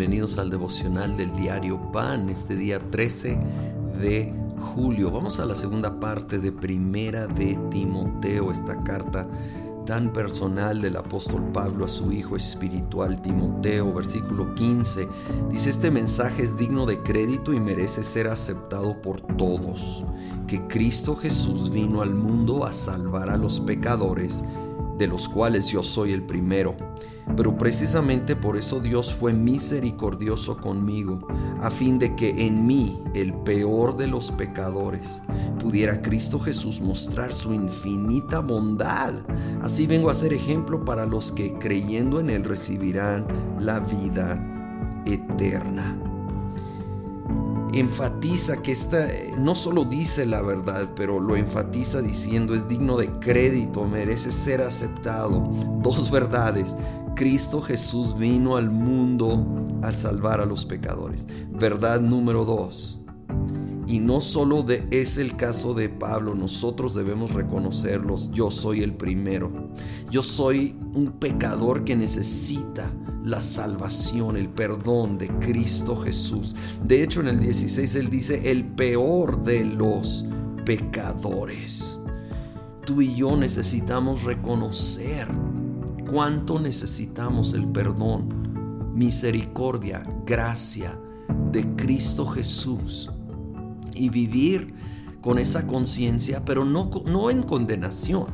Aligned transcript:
bienvenidos 0.00 0.38
al 0.38 0.48
devocional 0.48 1.14
del 1.14 1.30
diario 1.36 1.78
Pan, 1.92 2.30
este 2.30 2.56
día 2.56 2.80
13 2.80 3.38
de 4.00 4.32
julio. 4.74 5.10
Vamos 5.10 5.38
a 5.40 5.44
la 5.44 5.54
segunda 5.54 6.00
parte 6.00 6.38
de 6.38 6.52
Primera 6.52 7.26
de 7.26 7.58
Timoteo, 7.70 8.50
esta 8.50 8.82
carta 8.82 9.28
tan 9.84 10.10
personal 10.10 10.80
del 10.80 10.96
apóstol 10.96 11.52
Pablo 11.52 11.84
a 11.84 11.88
su 11.88 12.12
hijo 12.12 12.34
espiritual 12.34 13.20
Timoteo, 13.20 13.92
versículo 13.92 14.54
15. 14.54 15.06
Dice, 15.50 15.68
este 15.68 15.90
mensaje 15.90 16.44
es 16.44 16.56
digno 16.56 16.86
de 16.86 17.02
crédito 17.02 17.52
y 17.52 17.60
merece 17.60 18.02
ser 18.02 18.28
aceptado 18.28 19.02
por 19.02 19.20
todos, 19.20 20.02
que 20.46 20.66
Cristo 20.66 21.14
Jesús 21.14 21.70
vino 21.70 22.00
al 22.00 22.14
mundo 22.14 22.64
a 22.64 22.72
salvar 22.72 23.28
a 23.28 23.36
los 23.36 23.60
pecadores, 23.60 24.42
de 24.96 25.06
los 25.06 25.28
cuales 25.28 25.68
yo 25.68 25.82
soy 25.82 26.12
el 26.14 26.22
primero 26.22 26.74
pero 27.36 27.56
precisamente 27.56 28.36
por 28.36 28.56
eso 28.56 28.80
Dios 28.80 29.14
fue 29.14 29.32
misericordioso 29.32 30.56
conmigo, 30.56 31.26
a 31.60 31.70
fin 31.70 31.98
de 31.98 32.16
que 32.16 32.46
en 32.46 32.66
mí, 32.66 33.02
el 33.14 33.34
peor 33.34 33.96
de 33.96 34.06
los 34.06 34.30
pecadores, 34.30 35.20
pudiera 35.58 36.02
Cristo 36.02 36.38
Jesús 36.38 36.80
mostrar 36.80 37.34
su 37.34 37.52
infinita 37.52 38.40
bondad. 38.40 39.14
Así 39.60 39.86
vengo 39.86 40.10
a 40.10 40.14
ser 40.14 40.32
ejemplo 40.32 40.84
para 40.84 41.06
los 41.06 41.32
que 41.32 41.54
creyendo 41.58 42.20
en 42.20 42.30
Él 42.30 42.44
recibirán 42.44 43.26
la 43.58 43.80
vida 43.80 44.40
eterna 45.06 45.96
enfatiza 47.72 48.62
que 48.62 48.72
esta 48.72 49.06
no 49.38 49.54
solo 49.54 49.84
dice 49.84 50.26
la 50.26 50.42
verdad, 50.42 50.88
pero 50.96 51.20
lo 51.20 51.36
enfatiza 51.36 52.02
diciendo 52.02 52.54
es 52.54 52.68
digno 52.68 52.96
de 52.96 53.08
crédito, 53.20 53.86
merece 53.86 54.32
ser 54.32 54.60
aceptado. 54.62 55.40
Dos 55.82 56.10
verdades. 56.10 56.74
Cristo 57.20 57.60
Jesús 57.60 58.16
vino 58.16 58.56
al 58.56 58.70
mundo 58.70 59.46
al 59.82 59.94
salvar 59.94 60.40
a 60.40 60.46
los 60.46 60.64
pecadores. 60.64 61.26
Verdad 61.52 62.00
número 62.00 62.46
dos. 62.46 62.98
Y 63.86 63.98
no 63.98 64.22
solo 64.22 64.62
de, 64.62 64.88
es 64.90 65.18
el 65.18 65.36
caso 65.36 65.74
de 65.74 65.90
Pablo, 65.90 66.34
nosotros 66.34 66.94
debemos 66.94 67.34
reconocerlos. 67.34 68.30
Yo 68.30 68.50
soy 68.50 68.82
el 68.82 68.94
primero. 68.94 69.52
Yo 70.10 70.22
soy 70.22 70.74
un 70.94 71.12
pecador 71.20 71.84
que 71.84 71.94
necesita 71.94 72.90
la 73.22 73.42
salvación, 73.42 74.38
el 74.38 74.48
perdón 74.48 75.18
de 75.18 75.28
Cristo 75.40 75.96
Jesús. 75.96 76.56
De 76.82 77.02
hecho, 77.02 77.20
en 77.20 77.28
el 77.28 77.38
16 77.38 77.96
él 77.96 78.08
dice, 78.08 78.50
el 78.50 78.64
peor 78.64 79.44
de 79.44 79.62
los 79.62 80.24
pecadores. 80.64 81.98
Tú 82.86 83.02
y 83.02 83.14
yo 83.14 83.36
necesitamos 83.36 84.22
reconocer 84.22 85.28
cuánto 86.10 86.58
necesitamos 86.58 87.54
el 87.54 87.68
perdón, 87.68 88.92
misericordia, 88.94 90.02
gracia 90.26 90.98
de 91.52 91.64
Cristo 91.76 92.26
Jesús 92.26 93.08
y 93.94 94.08
vivir 94.08 94.74
con 95.20 95.38
esa 95.38 95.68
conciencia, 95.68 96.44
pero 96.44 96.64
no, 96.64 97.30
en 97.30 97.44
condenación, 97.44 98.26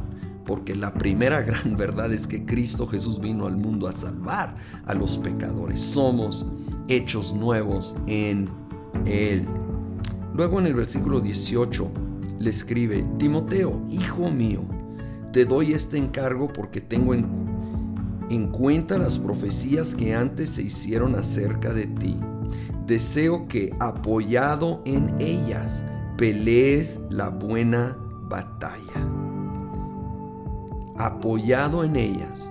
porque 0.47 0.75
la 0.75 0.95
primera 0.95 1.43
gran 1.43 1.77
verdad 1.77 2.13
es 2.15 2.27
que 2.27 2.47
Cristo 2.47 2.87
Jesús 2.87 3.21
vino 3.21 3.47
al 3.47 3.59
mundo 3.59 3.89
a 3.89 3.93
salvar 3.93 4.57
a 4.87 4.95
los 4.95 5.19
pecadores. 5.19 5.79
Somos 5.81 6.47
hechos 6.89 7.35
nuevos 7.35 7.95
en 8.07 8.49
Él. 9.05 9.47
Luego 10.35 10.61
en 10.61 10.67
el 10.67 10.75
versículo 10.75 11.21
18 11.21 11.91
le 12.39 12.51
escribe, 12.51 13.05
Timoteo, 13.19 13.83
hijo 13.91 14.31
mío, 14.31 14.63
te 15.33 15.45
doy 15.45 15.75
este 15.75 15.99
encargo 15.99 16.51
porque 16.51 16.81
tengo 16.81 17.13
en 17.13 17.56
en 18.31 18.49
cuenta 18.49 18.99
las 18.99 19.19
profecías 19.19 19.95
que 19.95 20.15
antes 20.15 20.51
se 20.51 20.63
hicieron 20.63 21.15
acerca 21.15 21.73
de 21.73 21.87
ti. 21.87 22.19
Deseo 22.87 23.49
que, 23.49 23.75
apoyado 23.81 24.83
en 24.85 25.15
ellas, 25.21 25.85
pelees 26.17 27.01
la 27.11 27.29
buena 27.29 27.97
batalla. 28.29 29.07
Apoyado 30.97 31.85
en 31.85 31.97
ellas, 31.97 32.51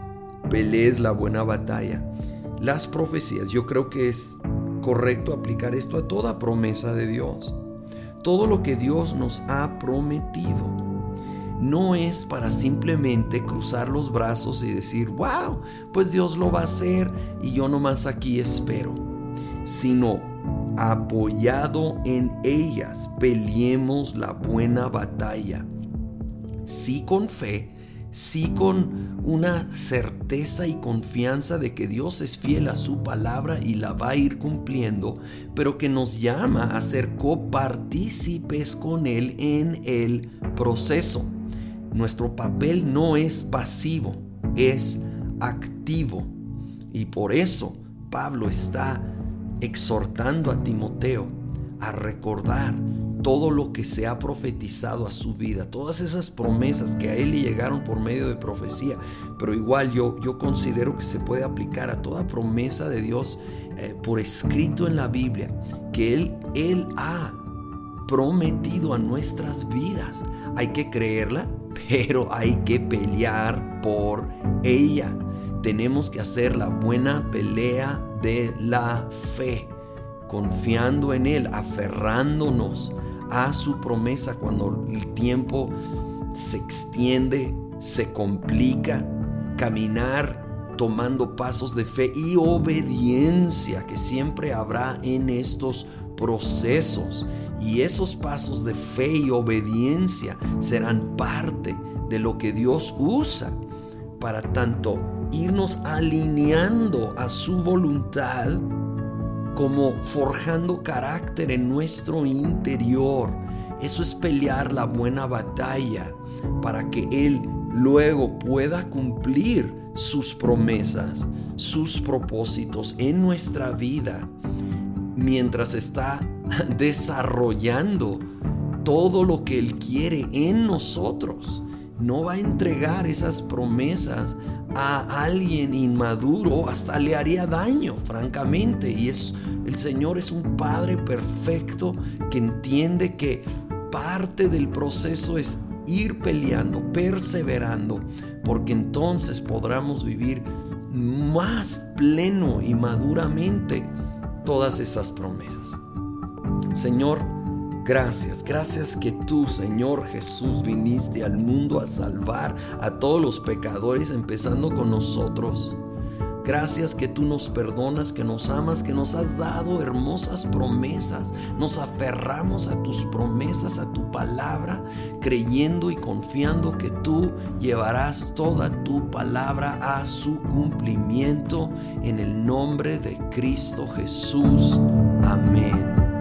pelees 0.50 1.00
la 1.00 1.12
buena 1.12 1.44
batalla. 1.44 2.04
Las 2.62 2.88
profecías, 2.88 3.50
yo 3.50 3.66
creo 3.66 3.90
que 3.90 4.10
es 4.10 4.38
correcto 4.82 5.34
aplicar 5.34 5.74
esto 5.74 5.98
a 5.98 6.08
toda 6.08 6.38
promesa 6.38 6.94
de 6.94 7.08
Dios. 7.08 7.56
Todo 8.24 8.48
lo 8.48 8.64
que 8.64 8.76
Dios 8.76 9.16
nos 9.16 9.42
ha 9.48 9.78
prometido 9.80 10.85
no 11.60 11.96
es 11.96 12.26
para 12.26 12.52
simplemente 12.52 13.44
cruzar 13.44 13.90
los 13.90 14.12
brazos 14.12 14.64
y 14.64 14.74
decir, 14.74 15.10
wow, 15.10 15.62
pues 15.94 16.12
Dios 16.12 16.38
lo 16.38 16.52
va 16.52 16.62
a 16.62 16.66
hacer 16.66 17.10
y 17.42 17.54
yo 17.54 17.68
nomás 17.68 18.06
aquí 18.06 18.40
espero, 18.40 18.94
sino 19.64 20.20
apoyado 20.78 21.98
en 22.06 22.32
ellas, 22.44 23.10
peleemos 23.20 24.16
la 24.16 24.34
buena 24.34 24.88
batalla. 24.88 25.66
Sí 26.66 27.04
con 27.06 27.30
fe, 27.30 27.76
sí 28.12 28.54
con 28.56 29.20
una 29.24 29.72
certeza 29.72 30.68
y 30.68 30.76
confianza 30.76 31.58
de 31.58 31.74
que 31.74 31.88
Dios 31.88 32.22
es 32.22 32.38
fiel 32.38 32.70
a 32.70 32.76
su 32.76 33.04
palabra 33.04 33.60
y 33.62 33.76
la 33.76 33.94
va 33.94 34.10
a 34.10 34.16
ir 34.16 34.38
cumpliendo, 34.38 35.16
pero 35.54 35.78
que 35.78 35.90
nos 35.90 36.20
llama 36.20 36.78
a 36.78 36.82
ser 36.82 37.16
copartícipes 37.16 38.76
con 38.76 39.08
Él 39.08 39.36
en 39.38 39.82
el 39.86 40.30
proceso. 40.56 41.26
Nuestro 41.96 42.36
papel 42.36 42.92
no 42.92 43.16
es 43.16 43.42
pasivo, 43.42 44.18
es 44.58 45.02
activo. 45.40 46.24
Y 46.92 47.06
por 47.06 47.32
eso 47.32 47.78
Pablo 48.12 48.50
está 48.50 49.02
exhortando 49.62 50.52
a 50.52 50.62
Timoteo 50.62 51.26
a 51.80 51.94
recordar 51.94 52.76
todo 53.24 53.50
lo 53.50 53.72
que 53.72 53.86
se 53.86 54.08
ha 54.08 54.20
profetizado 54.20 55.08
a 55.08 55.12
su 55.12 55.36
vida, 55.36 55.72
todas 55.72 56.02
esas 56.02 56.30
promesas 56.30 56.96
que 56.96 57.10
a 57.10 57.16
él 57.16 57.32
le 57.32 57.42
llegaron 57.42 57.84
por 57.86 58.02
medio 58.02 58.28
de 58.28 58.36
profecía, 58.36 58.98
pero 59.40 59.54
igual 59.54 59.92
yo, 59.94 60.20
yo 60.20 60.38
considero 60.38 60.98
que 60.98 61.04
se 61.04 61.22
puede 61.22 61.46
aplicar 61.46 61.90
a 61.90 62.02
toda 62.02 62.28
promesa 62.28 62.90
de 62.90 63.02
Dios 63.02 63.40
eh, 63.78 63.96
por 64.04 64.20
escrito 64.20 64.86
en 64.86 64.98
la 64.98 65.08
Biblia, 65.08 65.50
que 65.94 66.14
él, 66.14 66.36
él 66.56 66.88
ha 66.98 67.34
prometido 68.08 68.94
a 68.94 69.00
nuestras 69.00 69.68
vidas. 69.70 70.22
Hay 70.56 70.68
que 70.68 70.90
creerla, 70.90 71.48
pero 71.90 72.28
hay 72.32 72.56
que 72.66 72.80
pelear 72.80 73.82
por 73.82 74.28
ella. 74.64 75.16
Tenemos 75.62 76.10
que 76.10 76.22
hacer 76.22 76.56
la 76.56 76.68
buena 76.68 77.30
pelea 77.32 78.02
de 78.22 78.54
la 78.60 79.08
fe, 79.34 79.68
confiando 80.28 81.14
en 81.14 81.26
Él, 81.26 81.50
aferrándonos 81.52 82.92
a 83.32 83.52
su 83.52 83.80
promesa 83.82 84.36
cuando 84.36 84.86
el 84.90 85.08
tiempo 85.14 85.70
se 86.36 86.58
extiende, 86.58 87.56
se 87.80 88.12
complica, 88.14 89.04
caminar 89.58 90.46
tomando 90.78 91.36
pasos 91.36 91.74
de 91.74 91.86
fe 91.86 92.12
y 92.16 92.36
obediencia 92.36 93.86
que 93.88 93.98
siempre 93.98 94.54
habrá 94.54 95.00
en 95.04 95.30
estos 95.30 95.88
procesos 96.16 97.26
y 97.60 97.82
esos 97.82 98.16
pasos 98.16 98.64
de 98.64 98.74
fe 98.74 99.18
y 99.18 99.30
obediencia 99.30 100.38
serán 100.60 101.16
parte 101.16 101.76
de 102.10 102.20
lo 102.20 102.38
que 102.38 102.52
Dios 102.52 102.94
usa 102.98 103.52
para 104.20 104.42
tanto 104.54 105.00
irnos 105.32 105.78
alineando 105.84 107.14
a 107.18 107.30
su 107.30 107.64
voluntad 107.64 108.58
como 109.56 109.94
forjando 109.94 110.84
carácter 110.84 111.52
en 111.52 111.70
nuestro 111.70 112.26
interior. 112.26 113.32
Eso 113.82 114.04
es 114.04 114.14
pelear 114.14 114.74
la 114.74 114.86
buena 114.86 115.26
batalla 115.26 116.14
para 116.62 116.90
que 116.90 117.08
Él 117.12 117.42
luego 117.72 118.38
pueda 118.40 118.90
cumplir 118.90 119.74
sus 119.96 120.34
promesas, 120.34 121.28
sus 121.56 122.00
propósitos 122.00 122.96
en 122.98 123.22
nuestra 123.22 123.72
vida 123.72 124.28
mientras 125.16 125.74
está 125.74 126.20
desarrollando 126.78 128.20
todo 128.84 129.24
lo 129.24 129.44
que 129.44 129.60
Él 129.60 129.76
quiere 129.76 130.28
en 130.32 130.68
nosotros. 130.68 131.64
No 132.00 132.24
va 132.24 132.34
a 132.34 132.40
entregar 132.40 133.08
esas 133.08 133.42
promesas 133.42 134.36
a 134.76 135.24
alguien 135.24 135.74
inmaduro, 135.74 136.70
hasta 136.70 137.00
le 137.00 137.16
haría 137.16 137.48
daño, 137.48 137.96
francamente. 138.04 138.92
Y 138.92 139.10
es, 139.10 139.34
el 139.66 139.78
Señor 139.78 140.18
es 140.18 140.32
un 140.32 140.58
Padre 140.58 140.98
perfecto 140.98 141.94
que 142.30 142.38
entiende 142.38 143.16
que 143.16 143.42
parte 143.92 144.50
del 144.50 144.68
proceso 144.68 145.38
es 145.38 145.62
ir 145.88 146.20
peleando, 146.20 146.82
perseverando, 146.92 148.02
porque 148.44 148.74
entonces 148.74 149.40
podremos 149.40 150.04
vivir 150.04 150.42
más 150.92 151.92
pleno 151.96 152.62
y 152.62 152.74
maduramente 152.74 153.84
todas 154.46 154.80
esas 154.80 155.12
promesas. 155.12 155.78
Señor, 156.74 157.20
gracias, 157.84 158.44
gracias 158.44 158.96
que 158.96 159.12
tú, 159.12 159.48
Señor 159.48 160.06
Jesús, 160.08 160.62
viniste 160.64 161.24
al 161.24 161.38
mundo 161.38 161.80
a 161.80 161.88
salvar 161.88 162.56
a 162.80 162.92
todos 162.92 163.22
los 163.22 163.40
pecadores, 163.40 164.12
empezando 164.12 164.74
con 164.74 164.92
nosotros. 164.92 165.76
Gracias 166.46 166.94
que 166.94 167.08
tú 167.08 167.24
nos 167.24 167.50
perdonas, 167.50 168.14
que 168.14 168.24
nos 168.24 168.52
amas, 168.52 168.84
que 168.84 168.94
nos 168.94 169.16
has 169.16 169.36
dado 169.36 169.82
hermosas 169.82 170.46
promesas. 170.46 171.34
Nos 171.58 171.80
aferramos 171.80 172.68
a 172.68 172.82
tus 172.84 173.04
promesas, 173.06 173.80
a 173.80 173.92
tu 173.94 174.12
palabra, 174.12 174.84
creyendo 175.22 175.90
y 175.90 175.96
confiando 175.96 176.78
que 176.78 176.92
tú 176.92 177.32
llevarás 177.60 178.34
toda 178.36 178.70
tu 178.84 179.10
palabra 179.10 179.80
a 179.82 180.06
su 180.06 180.40
cumplimiento 180.42 181.70
en 182.04 182.20
el 182.20 182.46
nombre 182.46 183.00
de 183.00 183.18
Cristo 183.32 183.88
Jesús. 183.88 184.80
Amén. 185.24 186.15